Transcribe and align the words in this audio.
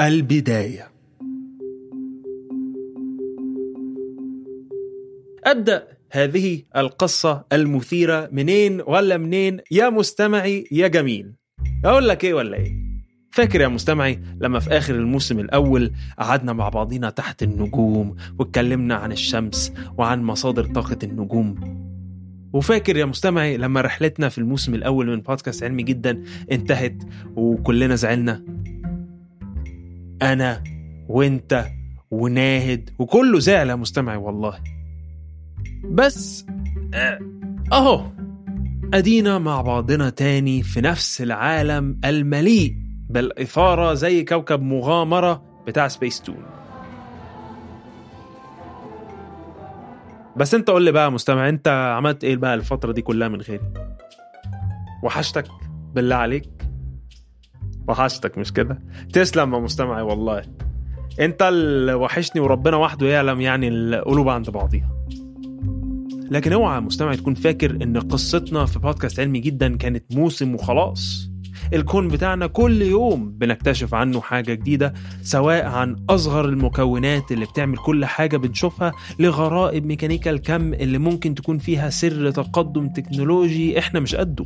البداية. 0.00 0.90
أبدأ 5.44 5.88
هذه 6.10 6.62
القصة 6.76 7.44
المثيرة 7.52 8.28
منين 8.32 8.80
ولا 8.86 9.16
منين؟ 9.18 9.60
يا 9.70 9.90
مستمعي 9.90 10.64
يا 10.72 10.88
جميل. 10.88 11.32
أقول 11.84 12.08
لك 12.08 12.24
إيه 12.24 12.34
ولا 12.34 12.56
إيه؟ 12.56 12.72
فاكر 13.32 13.60
يا 13.60 13.68
مستمعي 13.68 14.20
لما 14.40 14.58
في 14.58 14.70
آخر 14.70 14.94
الموسم 14.94 15.38
الأول 15.38 15.92
قعدنا 16.18 16.52
مع 16.52 16.68
بعضينا 16.68 17.10
تحت 17.10 17.42
النجوم 17.42 18.16
واتكلمنا 18.38 18.94
عن 18.94 19.12
الشمس 19.12 19.72
وعن 19.98 20.22
مصادر 20.22 20.64
طاقة 20.64 20.98
النجوم؟ 21.02 21.80
وفاكر 22.52 22.96
يا 22.96 23.04
مستمعي 23.04 23.56
لما 23.56 23.80
رحلتنا 23.80 24.28
في 24.28 24.38
الموسم 24.38 24.74
الأول 24.74 25.06
من 25.06 25.20
بودكاست 25.20 25.64
علمي 25.64 25.82
جدا 25.82 26.22
انتهت 26.52 27.02
وكلنا 27.36 27.94
زعلنا؟ 27.94 28.44
أنا 30.22 30.62
وأنت 31.08 31.66
وناهد 32.10 32.90
وكله 32.98 33.38
زعل 33.38 33.70
يا 33.70 33.74
مستمعي 33.74 34.16
والله. 34.16 34.54
بس 35.84 36.46
آه، 36.94 37.18
أهو 37.72 38.06
أدينا 38.94 39.38
مع 39.38 39.60
بعضنا 39.62 40.10
تاني 40.10 40.62
في 40.62 40.80
نفس 40.80 41.22
العالم 41.22 42.00
المليء 42.04 42.76
بالإثارة 43.10 43.94
زي 43.94 44.24
كوكب 44.24 44.62
مغامرة 44.62 45.42
بتاع 45.66 45.88
سبيس 45.88 46.20
تون 46.20 46.42
بس 50.36 50.54
أنت 50.54 50.70
قول 50.70 50.82
لي 50.84 50.92
بقى 50.92 51.12
مستمع 51.12 51.48
أنت 51.48 51.68
عملت 51.68 52.24
إيه 52.24 52.36
بقى 52.36 52.54
الفترة 52.54 52.92
دي 52.92 53.02
كلها 53.02 53.28
من 53.28 53.40
غيري؟ 53.40 53.72
وحشتك 55.02 55.46
بالله 55.94 56.16
عليك. 56.16 56.48
وحشتك 57.90 58.38
مش 58.38 58.52
كده؟ 58.52 58.82
تسلم 59.12 59.54
يا 59.54 59.58
مستمعي 59.58 60.02
والله. 60.02 60.42
انت 61.20 61.42
اللي 61.42 61.94
وحشني 61.94 62.42
وربنا 62.42 62.76
وحده 62.76 63.06
يعلم 63.06 63.40
يعني 63.40 63.68
القلوب 63.68 64.28
عند 64.28 64.50
بعضيها. 64.50 64.90
لكن 66.30 66.52
اوعى 66.52 66.74
يا 66.74 66.80
مستمع 66.80 67.14
تكون 67.14 67.34
فاكر 67.34 67.70
إن 67.70 68.00
قصتنا 68.00 68.66
في 68.66 68.78
بودكاست 68.78 69.20
علمي 69.20 69.40
جدا 69.40 69.76
كانت 69.76 70.04
موسم 70.14 70.54
وخلاص. 70.54 71.30
الكون 71.72 72.08
بتاعنا 72.08 72.46
كل 72.46 72.82
يوم 72.82 73.30
بنكتشف 73.30 73.94
عنه 73.94 74.20
حاجة 74.20 74.54
جديدة 74.54 74.94
سواء 75.22 75.66
عن 75.66 75.96
أصغر 76.10 76.44
المكونات 76.44 77.32
اللي 77.32 77.44
بتعمل 77.46 77.76
كل 77.78 78.04
حاجة 78.04 78.36
بنشوفها 78.36 78.92
لغرائب 79.18 79.86
ميكانيكا 79.86 80.30
الكم 80.30 80.74
اللي 80.74 80.98
ممكن 80.98 81.34
تكون 81.34 81.58
فيها 81.58 81.90
سر 81.90 82.30
تقدم 82.30 82.88
تكنولوجي 82.88 83.78
إحنا 83.78 84.00
مش 84.00 84.14
قده. 84.14 84.44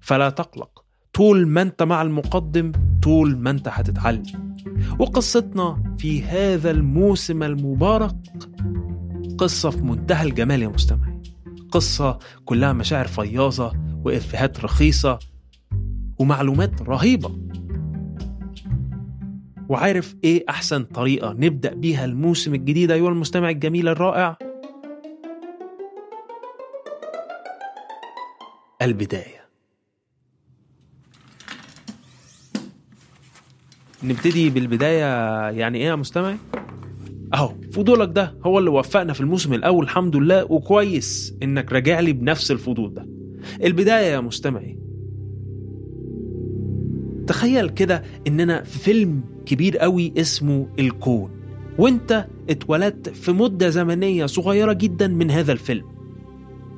فلا 0.00 0.30
تقلق. 0.30 0.83
طول 1.14 1.46
ما 1.46 1.62
انت 1.62 1.82
مع 1.82 2.02
المقدم 2.02 2.72
طول 3.02 3.36
ما 3.36 3.50
انت 3.50 3.68
هتتعلم. 3.68 4.54
وقصتنا 4.98 5.94
في 5.98 6.22
هذا 6.22 6.70
الموسم 6.70 7.42
المبارك 7.42 8.16
قصة 9.38 9.70
في 9.70 9.82
منتهى 9.82 10.28
الجمال 10.28 10.62
يا 10.62 10.68
مستمعي. 10.68 11.22
قصة 11.70 12.18
كلها 12.44 12.72
مشاعر 12.72 13.06
فياضة 13.06 13.72
وإفيهات 14.04 14.64
رخيصة 14.64 15.18
ومعلومات 16.18 16.82
رهيبة. 16.82 17.38
وعارف 19.68 20.16
إيه 20.24 20.44
أحسن 20.48 20.84
طريقة 20.84 21.32
نبدأ 21.32 21.74
بيها 21.74 22.04
الموسم 22.04 22.54
الجديد 22.54 22.90
أيها 22.90 23.08
المستمع 23.08 23.50
الجميل 23.50 23.88
الرائع؟ 23.88 24.36
البداية. 28.82 29.43
نبتدي 34.04 34.50
بالبداية 34.50 35.04
يعني 35.50 35.78
إيه 35.78 35.84
يا 35.84 35.94
مستمعي؟ 35.96 36.36
أهو 37.34 37.52
فضولك 37.72 38.08
ده 38.12 38.34
هو 38.44 38.58
اللي 38.58 38.70
وفقنا 38.70 39.12
في 39.12 39.20
الموسم 39.20 39.54
الأول 39.54 39.84
الحمد 39.84 40.16
لله 40.16 40.44
وكويس 40.52 41.34
إنك 41.42 41.72
راجع 41.72 42.00
لي 42.00 42.12
بنفس 42.12 42.50
الفضول 42.50 42.94
ده. 42.94 43.06
البداية 43.64 44.12
يا 44.12 44.20
مستمعي. 44.20 44.78
تخيل 47.26 47.68
كده 47.68 48.02
إننا 48.26 48.62
في 48.62 48.78
فيلم 48.78 49.20
كبير 49.46 49.78
قوي 49.78 50.12
اسمه 50.16 50.66
الكون 50.78 51.30
وإنت 51.78 52.26
اتولدت 52.50 53.08
في 53.08 53.32
مدة 53.32 53.68
زمنية 53.68 54.26
صغيرة 54.26 54.72
جدا 54.72 55.06
من 55.08 55.30
هذا 55.30 55.52
الفيلم. 55.52 55.84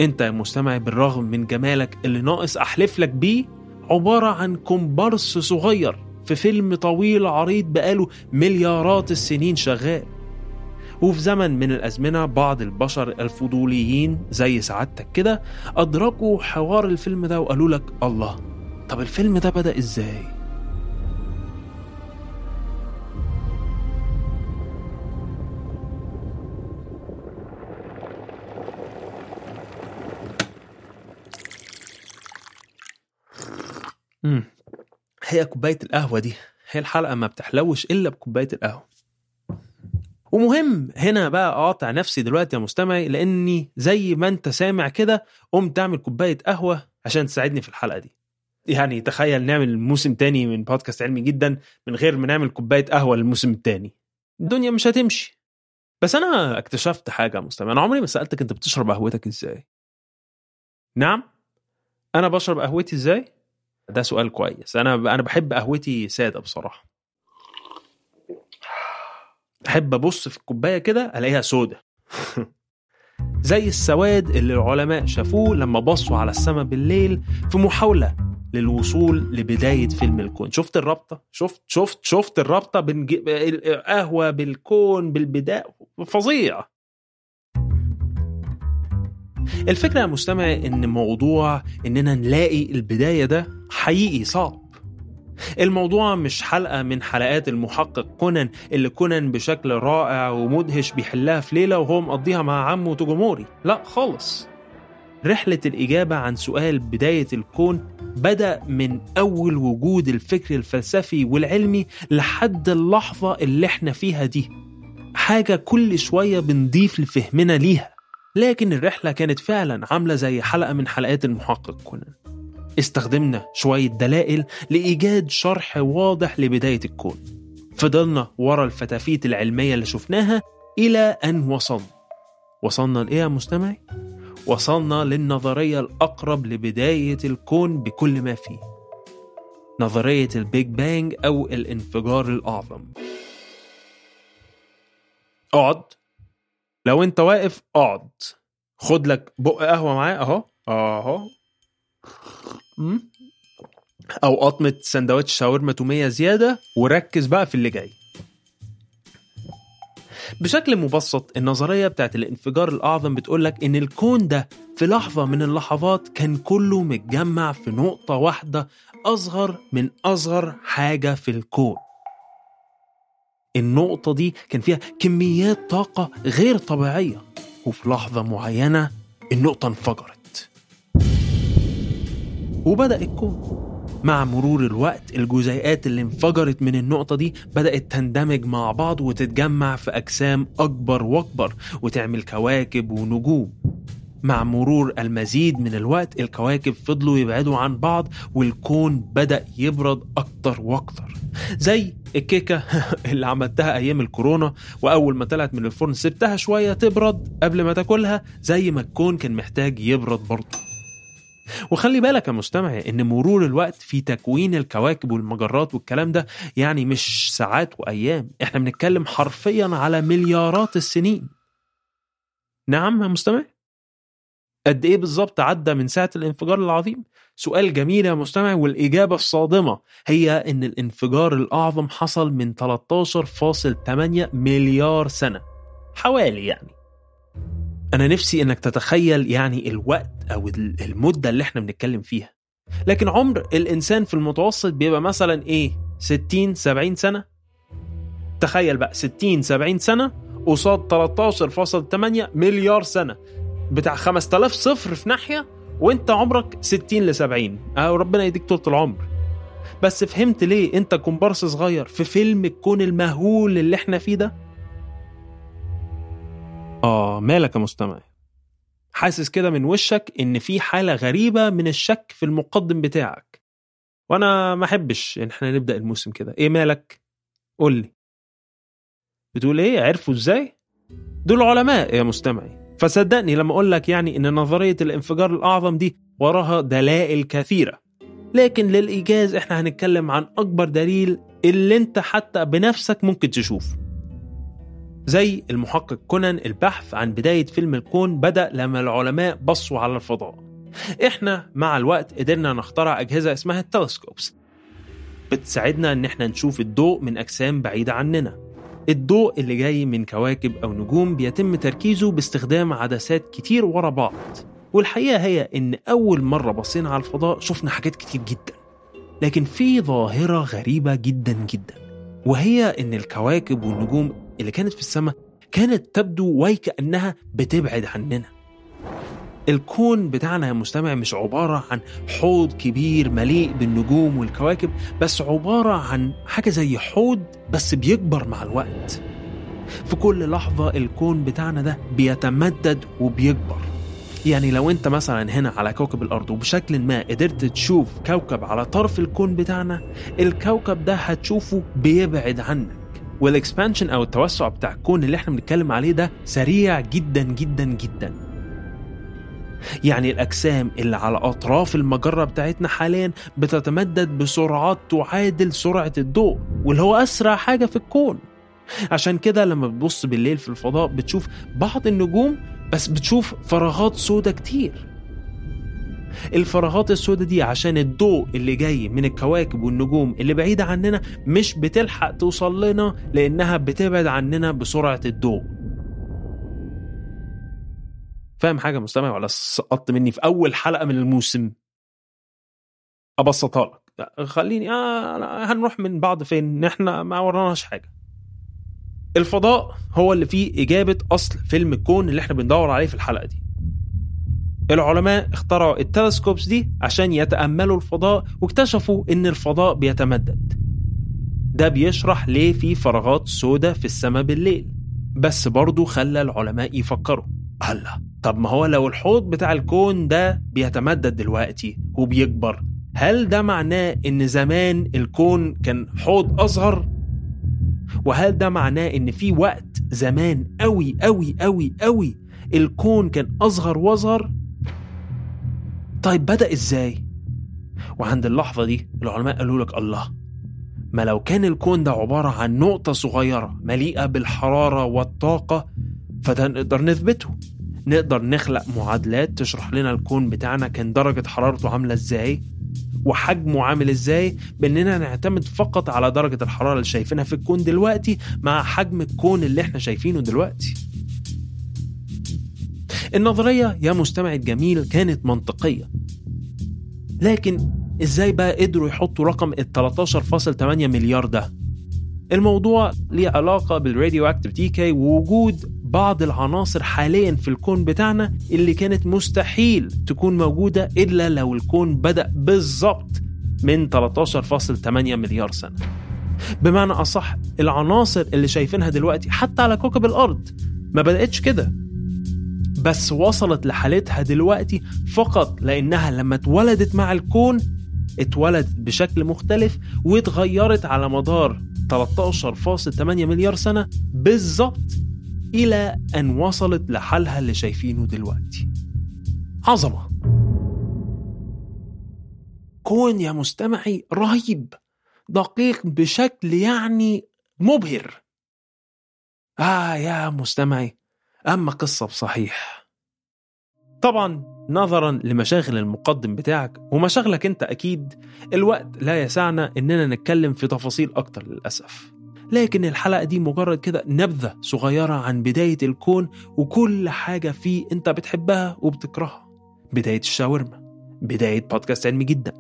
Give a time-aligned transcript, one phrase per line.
[0.00, 3.44] إنت يا مستمعي بالرغم من جمالك اللي ناقص احلف لك بيه
[3.90, 10.02] عبارة عن كومبارس صغير في فيلم طويل عريض بقاله مليارات السنين شغال
[11.02, 15.42] وفي زمن من الأزمنة بعض البشر الفضوليين زي سعادتك كده
[15.76, 18.36] أدركوا حوار الفيلم ده وقالوا لك الله
[18.88, 20.22] طب الفيلم ده بدأ إزاي؟
[34.22, 34.44] مم.
[35.28, 36.34] هي كوباية القهوة دي.
[36.70, 38.86] هي الحلقة ما بتحلوش إلا بكوباية القهوة.
[40.32, 45.76] ومهم هنا بقى أقاطع نفسي دلوقتي يا مستمعي لأني زي ما أنت سامع كده قمت
[45.76, 48.16] تعمل كوباية قهوة عشان تساعدني في الحلقة دي.
[48.66, 53.16] يعني تخيل نعمل موسم تاني من بودكاست علمي جدا من غير ما نعمل كوباية قهوة
[53.16, 53.94] للموسم التاني.
[54.40, 55.40] الدنيا مش هتمشي.
[56.02, 59.66] بس أنا اكتشفت حاجة يا مستمع أنا عمري ما سألتك أنت بتشرب قهوتك إزاي.
[60.96, 61.22] نعم؟
[62.14, 63.35] أنا بشرب قهوتي إزاي؟
[63.90, 64.76] ده سؤال كويس.
[64.76, 66.86] أنا أنا بحب قهوتي سادة بصراحة.
[69.68, 71.84] أحب أبص في الكوباية كده ألاقيها سودة.
[73.42, 78.16] زي السواد اللي العلماء شافوه لما بصوا على السماء بالليل في محاولة
[78.54, 80.50] للوصول لبداية فيلم الكون.
[80.50, 85.64] شفت الرابطة؟ شفت شفت شفت الرابطة بين القهوة بالكون بالبداية.
[86.06, 86.64] فظيع.
[89.68, 94.66] الفكرة يا مستمع إن موضوع إننا نلاقي البداية ده حقيقي صعب.
[95.60, 101.78] الموضوع مش حلقة من حلقات المحقق كونان اللي كونان بشكل رائع ومدهش بيحلها في ليلة
[101.78, 103.46] وهو مقضيها مع عمه توجوموري.
[103.64, 104.48] لا خالص.
[105.26, 113.34] رحلة الإجابة عن سؤال بداية الكون بدأ من أول وجود الفكر الفلسفي والعلمي لحد اللحظة
[113.34, 114.50] اللي إحنا فيها دي.
[115.14, 117.90] حاجة كل شوية بنضيف لفهمنا ليها.
[118.36, 122.12] لكن الرحلة كانت فعلا عاملة زي حلقة من حلقات المحقق كونان.
[122.78, 127.24] استخدمنا شوية دلائل لإيجاد شرح واضح لبداية الكون.
[127.76, 130.42] فضلنا ورا الفتافيت العلمية اللي شفناها
[130.78, 131.86] إلى أن وصلنا.
[132.62, 133.80] وصلنا لإيه يا مستمعي؟
[134.46, 138.60] وصلنا للنظرية الأقرب لبداية الكون بكل ما فيه.
[139.80, 142.84] نظرية ال Big Bang أو الانفجار الأعظم.
[145.54, 145.82] اقعد
[146.86, 148.10] لو أنت واقف اقعد
[148.78, 150.44] خد لك بق قهوة معاه أهو.
[150.68, 151.28] أهو.
[154.24, 157.90] أو قطمة سندوتش شاورما تومية زيادة وركز بقى في اللي جاي.
[160.40, 166.36] بشكل مبسط النظرية بتاعت الانفجار الأعظم بتقولك إن الكون ده في لحظة من اللحظات كان
[166.36, 168.68] كله متجمع في نقطة واحدة
[169.06, 171.76] أصغر من أصغر حاجة في الكون.
[173.56, 177.22] النقطة دي كان فيها كميات طاقة غير طبيعية
[177.66, 178.90] وفي لحظة معينة
[179.32, 180.15] النقطة انفجرت.
[182.66, 183.62] وبدأ الكون.
[184.04, 189.90] مع مرور الوقت الجزيئات اللي انفجرت من النقطة دي بدأت تندمج مع بعض وتتجمع في
[189.90, 193.52] أجسام أكبر وأكبر وتعمل كواكب ونجوم.
[194.22, 201.14] مع مرور المزيد من الوقت الكواكب فضلوا يبعدوا عن بعض والكون بدأ يبرد أكتر وأكتر.
[201.58, 202.62] زي الكيكة
[203.12, 208.22] اللي عملتها أيام الكورونا وأول ما طلعت من الفرن سبتها شوية تبرد قبل ما تاكلها
[208.42, 210.65] زي ما الكون كان محتاج يبرد برضه.
[211.70, 216.26] وخلي بالك يا مستمع إن مرور الوقت في تكوين الكواكب والمجرات والكلام ده
[216.56, 221.28] يعني مش ساعات وأيام إحنا بنتكلم حرفيا على مليارات السنين.
[222.68, 223.44] نعم يا مستمع؟
[224.66, 227.04] قد إيه بالظبط عدى من ساعة الانفجار العظيم؟
[227.36, 235.40] سؤال جميل يا مستمع والإجابة الصادمة هي إن الانفجار الأعظم حصل من 13.8 مليار سنة.
[235.94, 236.75] حوالي يعني.
[237.94, 240.48] أنا نفسي إنك تتخيل يعني الوقت أو
[240.80, 242.30] المدة اللي إحنا بنتكلم فيها.
[242.86, 247.24] لكن عمر الإنسان في المتوسط بيبقى مثلا إيه؟ 60 70 سنة؟
[248.40, 250.12] تخيل بقى 60 70 سنة
[250.46, 250.88] قصاد
[252.24, 253.16] 13.8 مليار سنة
[253.72, 255.46] بتاع 5000 صفر في ناحية
[255.80, 259.08] وأنت عمرك 60 ل 70 أو ربنا يديك طول العمر.
[259.82, 264.34] بس فهمت ليه أنت كومبارس صغير في فيلم الكون المهول اللي إحنا فيه ده؟
[266.86, 268.00] آه مالك يا مستمع
[268.92, 273.42] حاسس كده من وشك إن في حالة غريبة من الشك في المقدم بتاعك.
[274.10, 276.34] وأنا ما أحبش إن إحنا نبدأ الموسم كده.
[276.38, 277.00] إيه مالك؟
[277.58, 277.92] قول لي.
[279.34, 280.58] بتقول إيه؟ عرفوا إزاي؟
[281.26, 282.76] دول علماء يا مستمعي.
[282.78, 287.80] فصدقني لما أقول لك يعني إن نظرية الانفجار الأعظم دي وراها دلائل كثيرة.
[288.34, 293.85] لكن للإيجاز إحنا هنتكلم عن أكبر دليل اللي أنت حتى بنفسك ممكن تشوفه.
[295.06, 300.34] زي المحقق كونان البحث عن بداية فيلم الكون بدأ لما العلماء بصوا على الفضاء.
[301.06, 304.34] إحنا مع الوقت قدرنا نخترع أجهزة اسمها التلسكوبس.
[305.32, 308.38] بتساعدنا إن إحنا نشوف الضوء من أجسام بعيدة عننا.
[308.88, 314.14] الضوء اللي جاي من كواكب أو نجوم بيتم تركيزه باستخدام عدسات كتير ورا بعض.
[314.72, 318.58] والحقيقة هي إن أول مرة بصينا على الفضاء شفنا حاجات كتير جدا.
[319.22, 321.74] لكن في ظاهرة غريبة جدا جدا
[322.26, 325.14] وهي إن الكواكب والنجوم اللي كانت في السماء
[325.52, 328.24] كانت تبدو وكأنها بتبعد عننا.
[329.48, 336.12] الكون بتاعنا يا مستمع مش عبارة عن حوض كبير مليء بالنجوم والكواكب بس عبارة عن
[336.26, 339.00] حاجة زي حوض بس بيكبر مع الوقت.
[339.86, 343.58] في كل لحظة الكون بتاعنا ده بيتمدد وبيكبر.
[344.26, 348.98] يعني لو انت مثلا هنا على كوكب الأرض وبشكل ما قدرت تشوف كوكب على طرف
[348.98, 349.80] الكون بتاعنا
[350.20, 352.68] الكوكب ده هتشوفه بيبعد عنك.
[353.20, 358.12] والاكسبانشن أو التوسع بتاع الكون اللي إحنا بنتكلم عليه ده سريع جدا جدا جدا.
[359.84, 366.96] يعني الأجسام اللي على أطراف المجرة بتاعتنا حاليا بتتمدد بسرعات تعادل سرعة الضوء واللي هو
[366.96, 368.18] أسرع حاجة في الكون.
[368.90, 372.36] عشان كده لما بتبص بالليل في الفضاء بتشوف بعض النجوم
[372.72, 374.72] بس بتشوف فراغات سودة كتير.
[376.34, 382.10] الفراغات السوداء دي عشان الضوء اللي جاي من الكواكب والنجوم اللي بعيدة عننا مش بتلحق
[382.10, 385.42] توصل لنا لأنها بتبعد عننا بسرعة الضوء.
[388.38, 391.50] فاهم حاجة مستمع ولا سقطت مني في أول حلقة من الموسم؟
[393.18, 393.66] أبسطها
[393.98, 394.26] لك.
[394.26, 397.92] خليني آه هنروح من بعض فين؟ إحنا ما وراناش حاجة.
[399.16, 403.42] الفضاء هو اللي فيه إجابة أصل فيلم الكون اللي إحنا بندور عليه في الحلقة دي.
[404.70, 410.52] العلماء اخترعوا التلسكوبس دي عشان يتأملوا الفضاء واكتشفوا إن الفضاء بيتمدد.
[411.54, 414.68] ده بيشرح ليه في فراغات سوداء في السماء بالليل.
[415.16, 417.24] بس برضه خلى العلماء يفكروا.
[417.70, 417.90] الله
[418.22, 422.62] طب ما هو لو الحوض بتاع الكون ده بيتمدد دلوقتي وبيكبر
[422.94, 426.88] هل ده معناه إن زمان الكون كان حوض أصغر؟
[428.04, 432.16] وهل ده معناه إن في وقت زمان قوي قوي قوي قوي
[432.54, 434.30] الكون كان أصغر وأصغر؟
[436.06, 437.04] طيب بدأ إزاي؟
[437.98, 440.12] وعند اللحظة دي العلماء قالوا لك الله
[440.92, 445.66] ما لو كان الكون ده عبارة عن نقطة صغيرة مليئة بالحرارة والطاقة
[446.24, 447.28] فده نقدر نثبته.
[447.86, 452.42] نقدر نخلق معادلات تشرح لنا الكون بتاعنا كان درجة حرارته عاملة إزاي
[453.04, 458.62] وحجمه عامل إزاي بإننا نعتمد فقط على درجة الحرارة اللي شايفينها في الكون دلوقتي مع
[458.62, 460.74] حجم الكون اللي إحنا شايفينه دلوقتي.
[463.14, 465.90] النظرية يا مستمع الجميل كانت منطقية.
[467.20, 467.70] لكن
[468.02, 471.52] إزاي بقى قدروا يحطوا رقم ال 13.8 مليار ده؟
[472.32, 479.06] الموضوع ليه علاقة بالراديو اكتيف ديكي ووجود بعض العناصر حاليا في الكون بتاعنا اللي كانت
[479.06, 483.10] مستحيل تكون موجودة إلا لو الكون بدأ بالظبط
[483.62, 485.76] من 13.8 مليار سنة.
[486.62, 490.48] بمعنى أصح العناصر اللي شايفينها دلوقتي حتى على كوكب الأرض
[490.92, 491.72] ما بدأتش كده.
[492.86, 494.80] بس وصلت لحالتها دلوقتي
[495.14, 497.58] فقط لأنها لما اتولدت مع الكون
[498.18, 504.80] اتولدت بشكل مختلف واتغيرت على مدار 13.8 مليار سنة بالظبط
[505.54, 508.68] إلى أن وصلت لحالها اللي شايفينه دلوقتي.
[509.64, 510.10] عظمة.
[512.82, 514.74] كون يا مستمعي رهيب
[515.28, 517.28] دقيق بشكل يعني
[517.58, 518.22] مبهر.
[519.60, 520.98] آه يا مستمعي
[521.48, 522.86] أما قصة بصحيح.
[524.02, 528.14] طبعا نظرا لمشاغل المقدم بتاعك ومشاغلك أنت أكيد
[528.54, 532.12] الوقت لا يسعنا إننا نتكلم في تفاصيل أكتر للأسف.
[532.52, 538.76] لكن الحلقة دي مجرد كده نبذة صغيرة عن بداية الكون وكل حاجة فيه أنت بتحبها
[538.80, 539.46] وبتكرهها.
[539.92, 540.80] بداية الشاورما
[541.22, 542.52] بداية بودكاست علمي جدا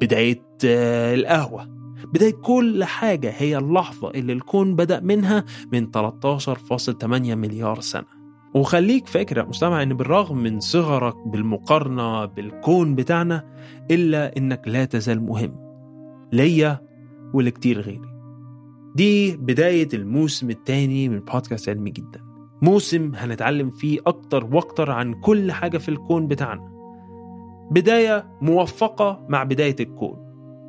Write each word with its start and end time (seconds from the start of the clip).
بداية 0.00 0.42
آه 0.66 1.14
القهوة 1.14 1.64
بداية 2.04 2.32
كل 2.32 2.84
حاجة 2.84 3.32
هي 3.36 3.58
اللحظة 3.58 4.10
اللي 4.10 4.32
الكون 4.32 4.76
بدأ 4.76 5.00
منها 5.00 5.44
من 5.72 5.90
13.8 5.90 7.04
مليار 7.34 7.80
سنة. 7.80 8.13
وخليك 8.54 9.06
فاكر 9.06 9.38
يا 9.38 9.42
مستمع 9.42 9.82
إن 9.82 9.94
بالرغم 9.94 10.38
من 10.38 10.60
صغرك 10.60 11.16
بالمقارنة 11.28 12.24
بالكون 12.24 12.94
بتاعنا 12.94 13.44
إلا 13.90 14.36
إنك 14.36 14.62
لا 14.68 14.84
تزال 14.84 15.22
مهم. 15.22 15.56
ليا 16.32 16.80
ولكتير 17.34 17.80
غيري. 17.80 18.14
دي 18.94 19.36
بداية 19.36 19.88
الموسم 19.94 20.50
الثاني 20.50 21.08
من 21.08 21.20
بودكاست 21.20 21.68
علمي 21.68 21.90
جدا. 21.90 22.20
موسم 22.62 23.12
هنتعلم 23.14 23.70
فيه 23.70 23.98
أكتر 24.06 24.44
وأكتر 24.52 24.90
عن 24.90 25.14
كل 25.14 25.52
حاجة 25.52 25.78
في 25.78 25.88
الكون 25.88 26.26
بتاعنا. 26.26 26.70
بداية 27.70 28.26
موفقة 28.40 29.26
مع 29.28 29.44
بداية 29.44 29.76
الكون. 29.80 30.16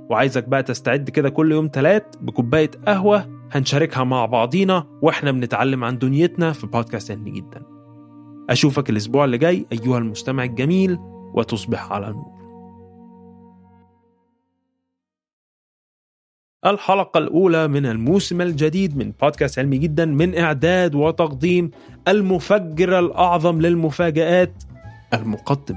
وعايزك 0.09 0.49
بقى 0.49 0.63
تستعد 0.63 1.09
كده 1.09 1.29
كل 1.29 1.51
يوم 1.51 1.67
تلات 1.67 2.15
بكوباية 2.21 2.71
قهوة 2.87 3.25
هنشاركها 3.51 4.03
مع 4.03 4.25
بعضينا 4.25 4.87
وإحنا 5.01 5.31
بنتعلم 5.31 5.83
عن 5.83 5.97
دنيتنا 5.97 6.51
في 6.51 6.67
بودكاست 6.67 7.11
علمي 7.11 7.31
جدا. 7.31 7.74
أشوفك 8.49 8.89
الأسبوع 8.89 9.25
اللي 9.25 9.37
جاي 9.37 9.65
أيها 9.71 9.97
المستمع 9.97 10.43
الجميل 10.43 10.97
وتصبح 11.33 11.91
على 11.91 12.07
نور. 12.07 12.35
الحلقة 16.65 17.17
الأولى 17.17 17.67
من 17.67 17.85
الموسم 17.85 18.41
الجديد 18.41 18.97
من 18.97 19.11
بودكاست 19.21 19.59
علمي 19.59 19.77
جدا 19.77 20.05
من 20.05 20.37
إعداد 20.37 20.95
وتقديم 20.95 21.71
المفجر 22.07 22.99
الأعظم 22.99 23.61
للمفاجآت 23.61 24.63
المقدم. 25.13 25.75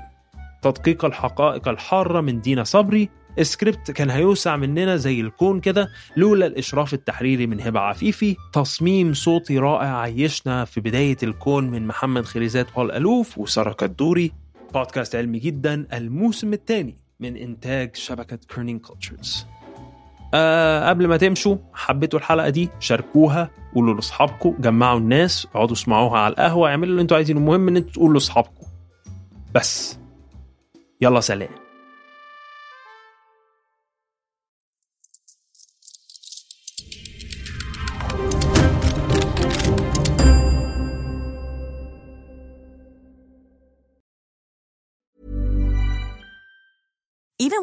تدقيق 0.63 1.05
الحقائق 1.05 1.69
الحارة 1.69 2.21
من 2.21 2.41
دينا 2.41 2.65
صبري 2.65 3.09
سكريبت 3.45 3.91
كان 3.91 4.11
هيوسع 4.11 4.57
مننا 4.57 4.97
زي 4.97 5.21
الكون 5.21 5.61
كده 5.61 5.89
لولا 6.17 6.47
الإشراف 6.47 6.95
التحريري 6.95 7.47
من 7.47 7.61
هبة 7.61 7.81
عفيفي 7.81 8.37
تصميم 8.53 9.15
صوتي 9.15 9.59
رائع 9.59 9.99
عيشنا 10.01 10.65
في 10.65 10.81
بداية 10.81 11.17
الكون 11.23 11.71
من 11.71 11.87
محمد 11.87 12.25
خريزات 12.25 12.67
والألوف 12.79 13.39
وسارة 13.39 13.73
كدوري 13.73 14.33
بودكاست 14.75 15.17
علمي 15.17 15.39
جدا 15.39 15.87
الموسم 15.93 16.53
الثاني 16.53 16.97
من 17.21 17.37
إنتاج 17.37 17.97
شبكة 17.97 18.39
Kerning 18.55 18.81
Cultures 18.81 19.47
أه 20.35 20.89
قبل 20.89 21.07
ما 21.07 21.17
تمشوا 21.17 21.57
حبيتوا 21.73 22.19
الحلقة 22.19 22.49
دي؟ 22.49 22.69
شاركوها 22.81 23.51
قولوا 23.75 23.95
لأصحابكم 23.95 24.55
جمعوا 24.59 24.99
الناس 24.99 25.47
اقعدوا 25.55 25.73
اسمعوها 25.75 26.19
على 26.19 26.33
القهوة 26.33 26.71
اعملوا 26.71 26.91
اللي 26.91 27.03
أنتوا 27.03 27.17
عايزينه 27.17 27.41
المهم 27.41 27.69
إن 27.69 27.77
أنتوا 27.77 27.93
تقولوا 27.93 28.15
لأصحابكم. 28.15 28.67
بس 29.55 29.99
يلا 31.01 31.21
سلام. 31.21 31.68